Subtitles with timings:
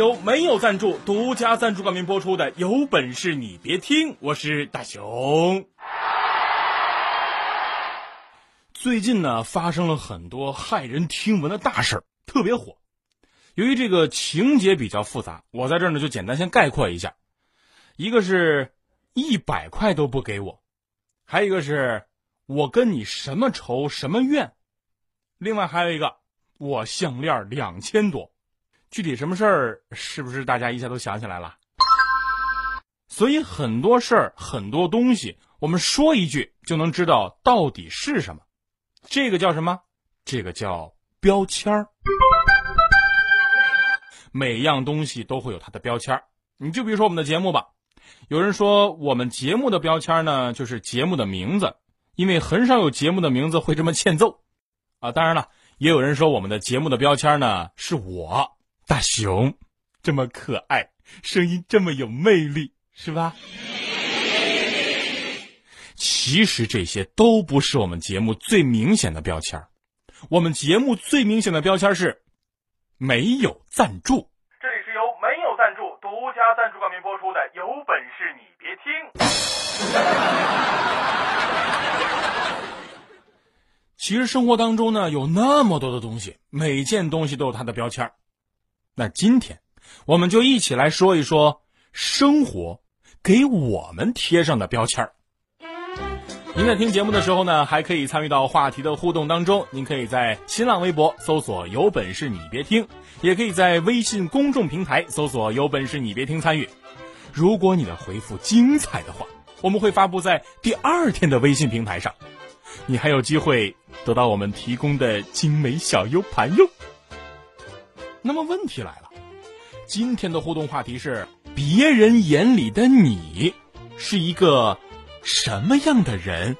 [0.00, 4.16] 由没有赞助、独家赞助冠名播出的，有本事你别听！
[4.20, 5.66] 我是大熊。
[8.72, 12.78] 最近呢，发生了很多骇人听闻的大事儿，特别火。
[13.54, 17.16] 由于这个情节比较复杂，我在这儿呢就简单先概括一下：
[17.96, 18.72] 一个是
[19.12, 20.62] 一百块都不给我，
[21.26, 22.04] 还有一个是
[22.46, 24.54] 我跟你什么仇什么怨，
[25.36, 26.16] 另外还有一个
[26.56, 28.32] 我项链两千多。
[28.90, 31.54] 具体什么事儿，是不是大家一下都想起来了？
[33.08, 38.42] 所以很多事儿、很多东西，我们说一句就能知道到底是什么。
[39.06, 39.80] 这个叫什么？
[40.24, 41.86] 这个叫标签儿。
[44.32, 46.24] 每样东西都会有它的标签儿。
[46.56, 47.68] 你就比如说我们的节目吧，
[48.28, 51.76] 有人说我们节目的标签呢，就是节目的名字，
[52.14, 54.40] 因为很少有节目的名字会这么欠揍
[54.98, 55.12] 啊。
[55.12, 58.56] 当然了，也有人说我们的节目的标签呢，是我。
[58.90, 59.54] 大熊，
[60.02, 60.90] 这么可爱，
[61.22, 63.36] 声音这么有魅力，是吧？
[65.94, 69.62] 其实这些都不是我们节目最明显的标签
[70.28, 72.20] 我们节目最明显的标签是
[72.98, 74.28] 没有赞助。
[74.60, 78.90] 这里是由没有赞助、独家赞助冠名播出的，有本事你别听。
[83.96, 88.10] 其实生活当中呢，有那么多的东西，每件东西都有它的标签
[88.94, 89.60] 那今天，
[90.04, 91.62] 我们就一起来说一说
[91.92, 92.80] 生活
[93.22, 95.12] 给我们贴上的标签儿。
[96.56, 99.66] 您在听节目的时候呢，还可以参与到话题的互动当中。
[99.70, 102.86] 您可以在新浪微博搜索“有本事你别听”，
[103.22, 106.68] 也可以在微信公众平台搜索“有本事你别听”参与。
[107.32, 109.24] 如果你的回复精彩的话，
[109.62, 112.12] 我们会发布在第二天的微信平台上，
[112.86, 116.68] 你还有机会得到我们提供的精美小 U 盘哟。
[118.22, 119.08] 那么问题来了，
[119.86, 123.54] 今天的互动话题是：别人眼里的你
[123.96, 124.78] 是一个
[125.22, 126.56] 什么样的人？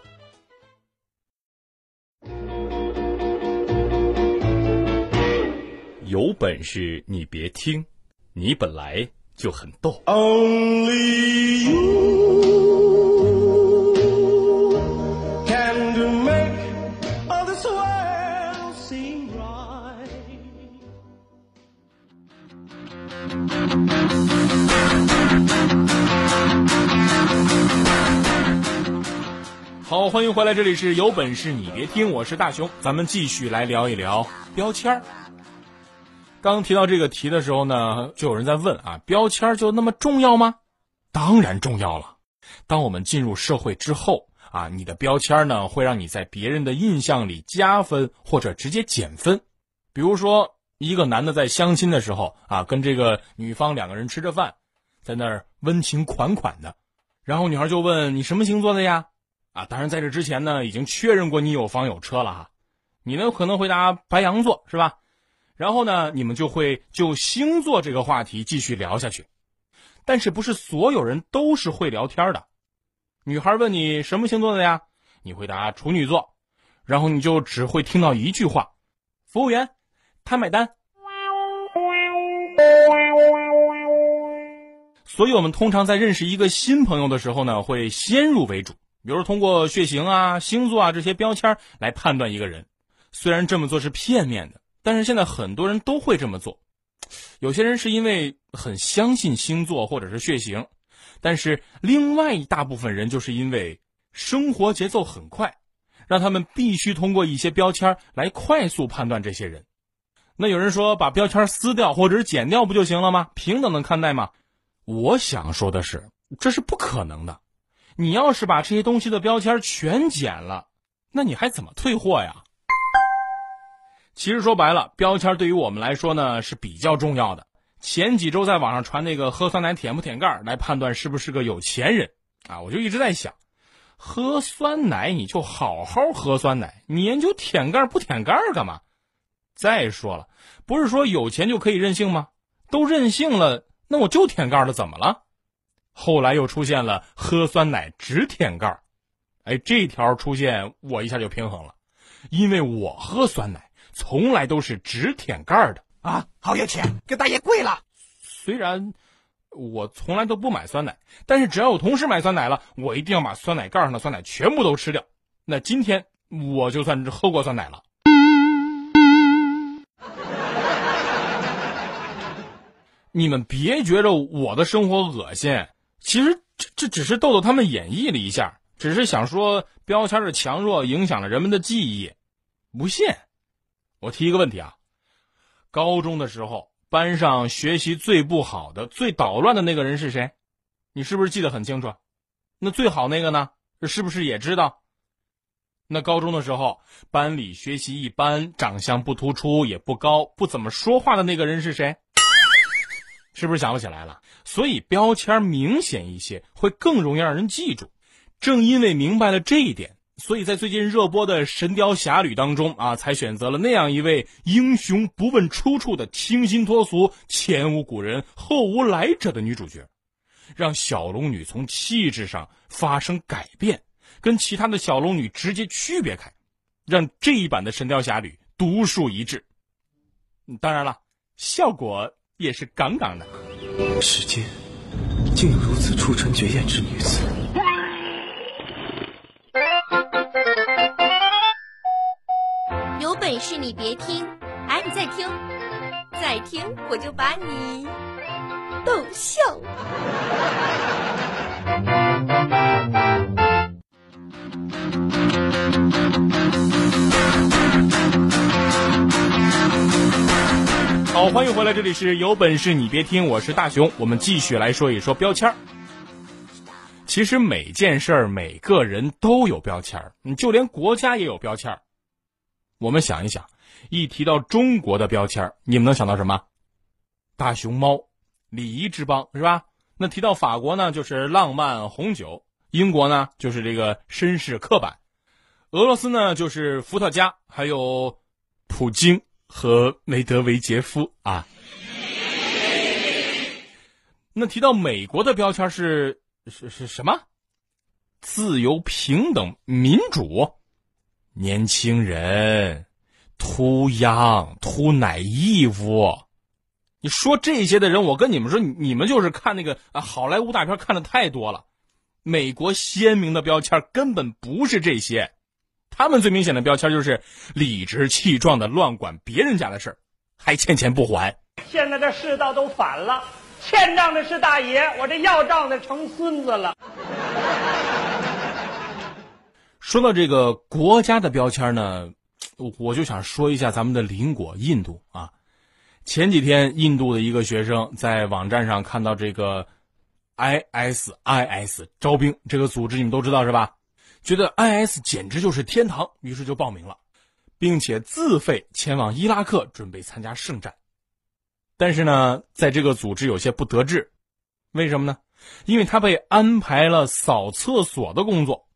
[6.06, 7.84] 有本事你别听，
[8.32, 9.06] 你本来
[9.36, 10.02] 就很逗。
[29.90, 34.24] 好，欢迎回来，这里是有本事你别听，我是大熊，咱们继续来聊一聊
[34.54, 35.02] 标签儿。
[36.40, 40.54] 刚提到这个题的时候呢，就有人在问啊，标签儿就那么重要吗？
[41.10, 42.18] 当然重要了。
[42.68, 49.40] 当我们进入社会之后啊，你的标签呢会让你在别人的印象里加分或者直接减分。
[49.92, 54.54] 比如说，一个男的在相亲的时候啊，跟这个女方两个人吃着饭，
[55.02, 56.76] 在那儿温情款款的，
[57.24, 59.06] 然后女孩就问你什么星座的呀？
[59.52, 62.50] 啊，当然在这之前呢，已经确认过你有房有车了哈。
[63.02, 64.98] 你呢可能回答白羊座是吧？
[65.56, 69.26] 然后呢，你们就会就星座这个话题继续聊下去。
[70.04, 72.46] 但是不是所有人都是会聊天的？
[73.24, 74.82] 女孩问你什么星座的呀？
[75.22, 76.34] 你回答处女座，
[76.84, 78.70] 然后你就只会听到一句话：
[79.26, 79.68] 服务员，
[80.24, 80.70] 他买单。
[85.04, 88.72] 所以我们通常在认识一个新朋友的时候呢，会先入为主。
[89.02, 92.66] 比如通过血型啊、星座啊这些标签来判断一个人，
[93.12, 96.60] 虽然这么做是片面的，但是现在很多人都会这么做。
[97.40, 100.66] 有些人是因为很相信星座或者是血型，
[101.20, 103.80] 但是另外一大部分人就是因为
[104.12, 105.56] 生活节奏很快，
[106.06, 109.64] 让他们必须通过一些标签来快速判断这些人。
[110.36, 113.30] 那有人说把标签撕掉或者是剪掉不就行了吗？
[113.34, 114.30] 平等的看待吗？
[114.84, 116.08] 我想说的是，
[116.38, 117.40] 这是不可能的。
[118.00, 120.68] 你要是把这些东西的标签全剪了，
[121.12, 122.44] 那你还怎么退货呀？
[124.14, 127.46] 其实说白了，标签对于我们来说呢是比较重要的。
[127.78, 132.12] 前几周在网上传那个喝酸奶舔不舔盖来判断是不是个有钱人
[132.48, 133.34] 啊，我就一直在想，
[133.98, 138.80] 喝酸奶你就好好喝酸奶，你研究舔盖不舔盖干嘛？
[139.54, 140.26] 再说了，
[140.64, 142.28] 不是说有钱就可以任性吗？
[142.70, 145.24] 都任性了，那我就舔盖了，怎么了？
[145.92, 148.80] 后来又出现了喝酸奶只舔盖儿
[149.44, 151.74] 哎，这条出现我一下就平衡了，
[152.30, 157.80] 因为我喝酸奶从来都是只舔盖儿的啊，好有钱，给大爷跪了。
[158.22, 158.92] 虽然
[159.50, 160.96] 我从来都不买酸奶，
[161.26, 165.02] 但是只要有同事买酸奶了，我一定要把酸奶盖上的酸奶全部都吃掉。
[165.44, 166.04] 那今天
[166.54, 167.82] 我就算是喝过酸奶了。
[173.12, 175.66] 你们别觉着我的生活恶心，
[176.10, 182.10] 其实这这只是豆豆他们演绎了一下，只是想说标签的强弱影响了人们的记忆。
[182.76, 183.06] 不信，
[184.00, 184.74] 我提一个问题啊，
[185.70, 190.32] 高中的时候班上学习最不好的、最捣乱的那个人是谁？
[190.92, 191.94] 你是不是记得很清楚？
[192.58, 193.50] 那最好那个呢？
[193.82, 194.82] 是不是也知道？
[195.86, 196.80] 那高中的时候
[197.12, 201.98] 班里学习一般、长相不突出、也不高、不怎么说话的那个人是谁？
[203.32, 204.20] 是不是想不起来了？
[204.44, 207.90] 所以标签明显一些，会更容易让人记住。
[208.40, 219.88] 正因为明白了这一点，所以在最近热播的《神雕侠侣》当中啊，才选择了那样一位英雄不问出处的清新脱俗、前无古人后无来者的女主角，
[220.56, 223.82] 让小龙女从气质上发生改变，
[224.20, 226.32] 跟其他的小龙女直接区别开，
[226.86, 229.44] 让这一版的《神雕侠侣》独树一帜。
[230.60, 230.98] 当然了，
[231.36, 232.12] 效果。
[232.40, 233.26] 也是杠杠的。
[234.00, 234.42] 世间
[235.36, 237.20] 竟有如此出尘绝艳之女子。
[242.98, 244.26] 有本事你别听，
[244.68, 245.28] 哎，你再听，
[246.12, 247.86] 再听我就把你
[248.86, 249.60] 逗笑。
[261.20, 265.54] 好，欢迎回来，这里是有本事你别听，我是大熊，我们继续来说一说标签儿
[267.04, 271.82] 其实每件事儿、每个人都有标签儿，就连国家也有标签儿。
[272.78, 273.44] 我们想一想，
[273.90, 276.44] 一提到中国的标签儿，你们能想到什么？
[277.36, 278.06] 大熊猫、
[278.48, 279.64] 礼仪之邦，是吧？
[279.98, 284.94] 那提到法国呢，就是浪漫红酒；英国呢，就是这个绅士刻板；
[285.68, 288.16] 俄罗斯呢，就是伏特加，还有
[288.68, 289.20] 普京。
[289.52, 291.44] 和梅德韦杰夫啊，
[294.32, 297.20] 那提到美国的标签是是是什么？
[298.20, 300.52] 自由、平等、民主，
[301.32, 302.86] 年轻人
[303.38, 306.24] ，too young，too naive。
[307.00, 311.64] 你说这些的人，我跟你们说，你们就是看那个啊好莱坞大片看的太多了。
[312.22, 315.32] 美国鲜明的标签根本不是这些。
[315.90, 317.20] 他们最明显的标签就是
[317.54, 319.96] 理直气壮的乱管别人家的事儿，
[320.38, 321.36] 还欠钱不还。
[321.68, 323.22] 现在这世道都反了，
[323.60, 326.74] 欠账的是大爷，我这要账的成孙子了。
[329.78, 332.10] 说到这个国家的标签呢，
[332.78, 335.30] 我就想说一下咱们的邻国印度啊。
[336.06, 339.66] 前几天，印度的一个学生在网站上看到这个
[340.36, 343.72] ISIS 招兵这个组织，你们都知道是吧？
[344.22, 346.98] 觉得 IS 简直就是天堂，于是就报名了，
[347.58, 350.74] 并且自费前往伊拉克准备参加圣战。
[351.76, 354.12] 但是呢，在这个组织有些不得志，
[354.72, 355.18] 为什么呢？
[355.64, 358.68] 因为他被安排了扫厕所的工作。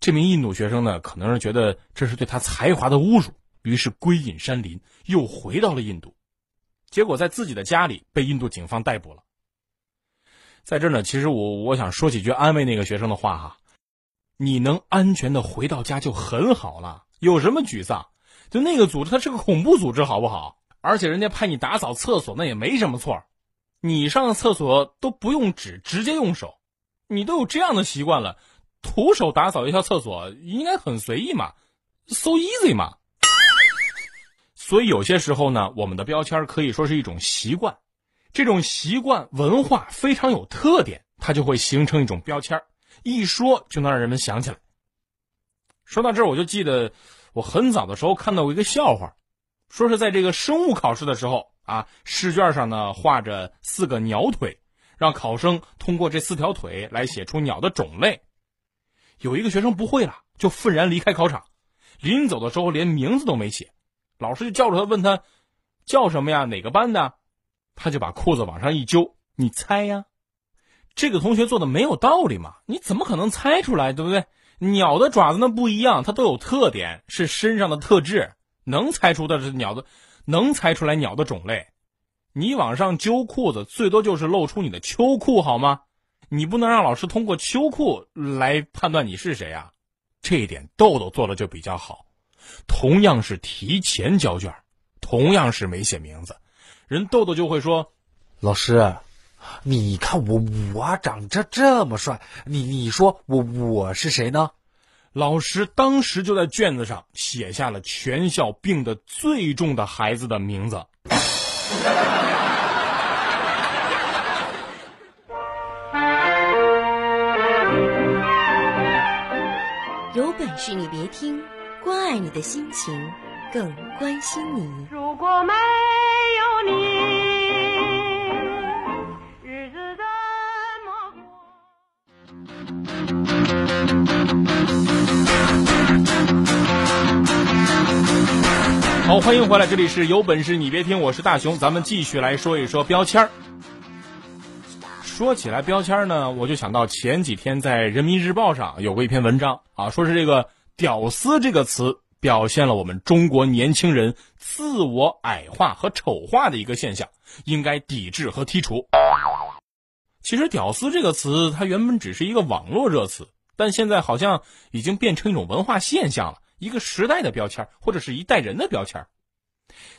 [0.00, 3.30] 这名印度学生呢，可能是觉得这是对他才华的侮辱，
[3.62, 6.16] 于是归隐山林，又回到了印度。
[6.90, 9.22] 结果在自己的家里被印度警方逮捕了。
[10.64, 13.58] 在这呢，其实我我想说几句安慰那个学生的话哈。
[14.40, 18.06] 你能安全的回到家就很好了，有什么沮丧？
[18.50, 20.60] 就那个组织，它是个恐怖组织，好不好？
[20.80, 23.24] 而且人家派你打扫厕所，那也没什么错。
[23.80, 26.54] 你上厕所都不用纸，直接用手，
[27.08, 28.38] 你都有这样的习惯了，
[28.80, 31.54] 徒手打扫一下厕所应该很随意嘛
[32.06, 32.94] ，so easy 嘛。
[34.54, 37.78] 所以有些时候呢，我们的标签可以说是一种习惯，
[38.32, 42.62] 这种习惯文化非常有特点，它就会形成一种标签。
[43.02, 44.56] 一说就能让人们想起来。
[45.84, 46.92] 说到这儿，我就记得
[47.32, 49.16] 我很早的时候看到过一个笑话，
[49.68, 54.60] 说是在这个生物考试的时候啊，试卷上呢画着四个鸟腿，
[54.98, 58.22] 让考生通过这四条腿来写出鸟的种类。
[59.18, 61.44] 有一个学生不会了，就愤然离开考场，
[62.00, 63.72] 临走的时候连名字都没写，
[64.18, 65.22] 老师就叫住他问他
[65.86, 66.44] 叫什么呀？
[66.44, 67.14] 哪个班的？
[67.74, 70.04] 他就把裤子往上一揪，你猜呀？
[70.98, 72.56] 这个同学做的没有道理嘛？
[72.66, 74.24] 你怎么可能猜出来，对不对？
[74.58, 78.32] 鸟的爪子那不一样，它都有特点，是身上的特质，
[78.64, 79.84] 能猜出的是鸟的，
[80.24, 81.68] 能猜出来鸟的种类。
[82.32, 85.82] 你往上揪裤子，最多就是露出你的秋裤，好吗？
[86.28, 89.70] 你不能让老师通过秋裤来判断你是谁啊！
[90.20, 92.06] 这一点豆豆做的就比较好。
[92.66, 94.52] 同样是提前交卷，
[95.00, 96.36] 同样是没写名字，
[96.88, 97.92] 人豆豆就会说
[98.40, 98.96] ：“老师，
[99.62, 100.42] 你看我
[100.74, 104.50] 我长这这么帅，你你说我我是谁呢？”
[105.14, 110.84] 老师当时就在卷子上写下了全校病得最重的孩子的名字。
[120.14, 121.42] 有本事你别听，
[121.82, 123.10] 关爱你的心情，
[123.52, 124.86] 更关心你。
[124.90, 126.97] 如果没有你，
[139.08, 143.30] 好，欢迎回来，这里是有本事你别听，我是大熊，咱们继续来说一说标签儿。
[145.02, 157.08] 说起来标签儿呢，我就想到前几天在人民日报上有过一篇文章啊，说是这个“屌丝”这个词表现了我们中国年轻人自我矮化和丑化的一个现象，
[157.46, 158.88] 应该抵制和剔除。
[160.22, 169.06] 其实“屌丝”这个词它原本只是一个网络热词，但现在好像已经变成一种文化现象了，一个时代的标签或者是一代人的标签。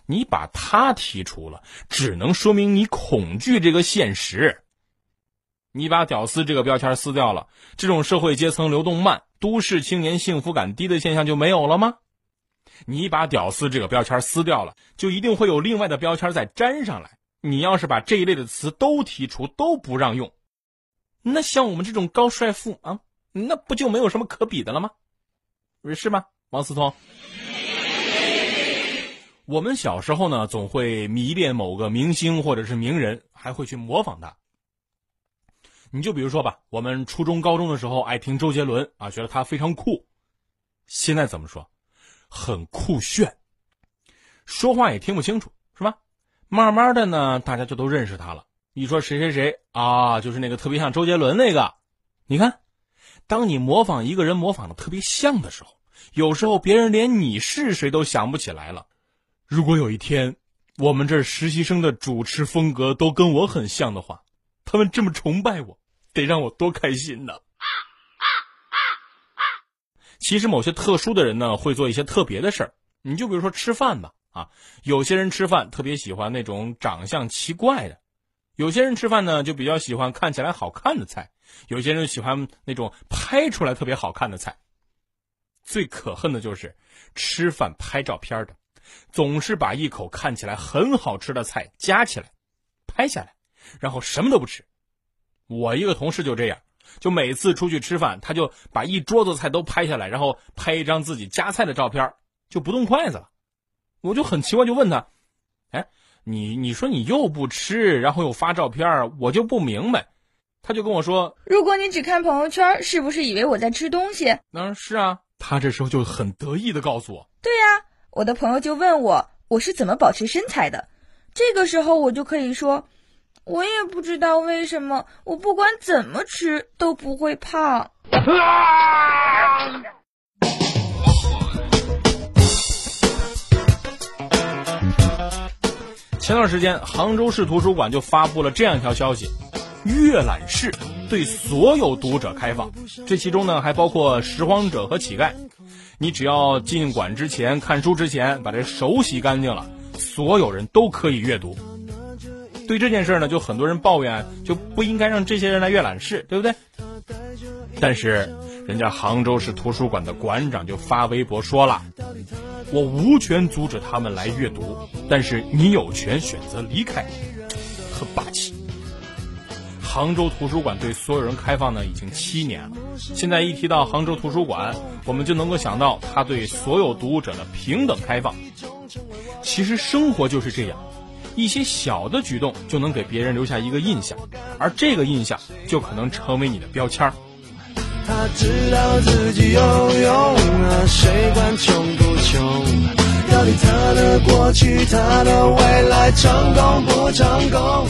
[0.06, 4.64] 你把它剔除了，只能说明你恐惧这个现实。
[5.72, 7.48] 你把“屌丝”这个标签撕掉了，
[7.78, 12.00] 这种社会阶层流动慢、都市青年幸福感低的现象就没有了吗？
[12.88, 17.20] 你把“屌丝”这个标签撕掉了，就一定会有另外的标签再粘上来。
[17.42, 20.34] 你要是把这一类的词都剔除，都不让用，
[21.22, 23.00] 那像我们这种高帅富啊，
[23.32, 24.90] 那不就没有什么可比的了吗？
[25.96, 26.92] 是吗，王思聪？
[29.46, 34.36] 我们小时候呢，总会迷恋某个明星或者是名人，还会去模仿他。
[35.92, 40.08] 你就比如说吧，我们初中、高中的时候爱听周杰伦啊，觉得他非常酷。
[40.88, 41.70] 现在怎么说？
[42.28, 43.38] 很酷炫，
[44.48, 46.00] 说话也听不清楚，是吧？
[46.48, 48.48] 慢慢的呢，大家就都认识他了。
[48.74, 51.76] 一说谁谁谁啊，就是那个特别像周杰伦那个。
[52.26, 52.62] 你看，
[53.28, 55.79] 当你模仿一个人模仿的特别像的时候，
[56.14, 58.88] 有时候别人连你是谁都想不起来了。
[59.46, 60.36] 如果有一天，
[60.78, 64.22] 我们这实习生的主持风格都跟我很像的话，
[64.66, 65.80] 他们这么崇拜我。
[66.12, 67.34] 得让我多开心呢！
[70.18, 72.74] 其实某些特殊的人呢，会做一些特别的事儿。
[73.04, 74.50] 你就比如说吃饭吧，啊，
[74.84, 78.00] 有些人吃饭特别喜欢那种长相奇怪的，
[78.56, 81.30] 有些人吃饭呢就比较喜欢看起来好看的菜，
[81.68, 84.58] 有些人喜欢那种拍出来特别好看的菜。
[85.70, 86.76] 最可恨的就是
[87.14, 88.56] 吃饭拍照片的，
[89.12, 92.32] 总是把一口看起来很好吃的菜夹起来，
[92.88, 93.36] 拍下来，
[93.80, 94.66] 然后什么都不吃。
[95.46, 96.58] 我一个同事就这样，
[97.00, 102.14] 就每次出去吃饭，他就把一桌子菜都拍下来，然后拍一张自己夹菜的照片，
[102.50, 103.30] 就不动筷子了。
[104.02, 105.06] 我就很奇怪，就问他
[105.70, 105.88] ：“哎，
[106.24, 110.08] 你你说你又不吃，然后又发照片，我就不明白。”
[110.64, 115.20] 他就跟我说：“如果你只看朋友圈，是不是以为我在吃东西？”嗯，是啊。
[115.40, 120.88] 他这时候就很得意的告诉我：“对呀，我的朋友就问我我是怎么保持身材的。”
[121.34, 122.88] 这个时候我就可以说。
[123.46, 127.90] 我也不知道为什么，我不管怎么吃都不会胖。
[136.20, 139.28] 前段时间，杭州市图书馆就发布了这样一条消息：
[139.86, 140.72] 阅览室
[141.10, 142.72] 对所有读者开放，
[143.06, 145.32] 这其中呢还包括拾荒者和乞丐。
[145.98, 151.58] 你只要进馆之前看书之前把这手洗干净了，所有人都可以阅读。
[152.68, 156.54] 对这件事呢，就很多人抱怨，就不应该让这些人来阅览室，对不对？
[157.80, 158.36] 但是，
[158.68, 161.82] 人家杭州市图书馆的馆长就发微博说了
[162.72, 164.78] ：“我无权阻止他们来阅读，
[165.10, 167.06] 但是你有权选择离开。”
[167.92, 168.54] 很霸气。
[170.00, 172.72] 杭州图书馆对所有人开放呢，已经七年了。
[172.98, 178.34] 现在一提到杭州图书馆，我们就能够想到他对所有读者的平等开放。
[179.42, 180.78] 其实生活就是这样。
[181.36, 184.18] 一些小的举动就能给别人留下一个印象，
[184.58, 185.38] 而这个印象
[185.68, 187.12] 就可能成为你的标签儿。
[188.08, 189.60] 他知道自己有
[190.00, 192.42] 用啊，谁管穷不穷？
[193.30, 197.86] 到底他的过去，他的未来成功不成功？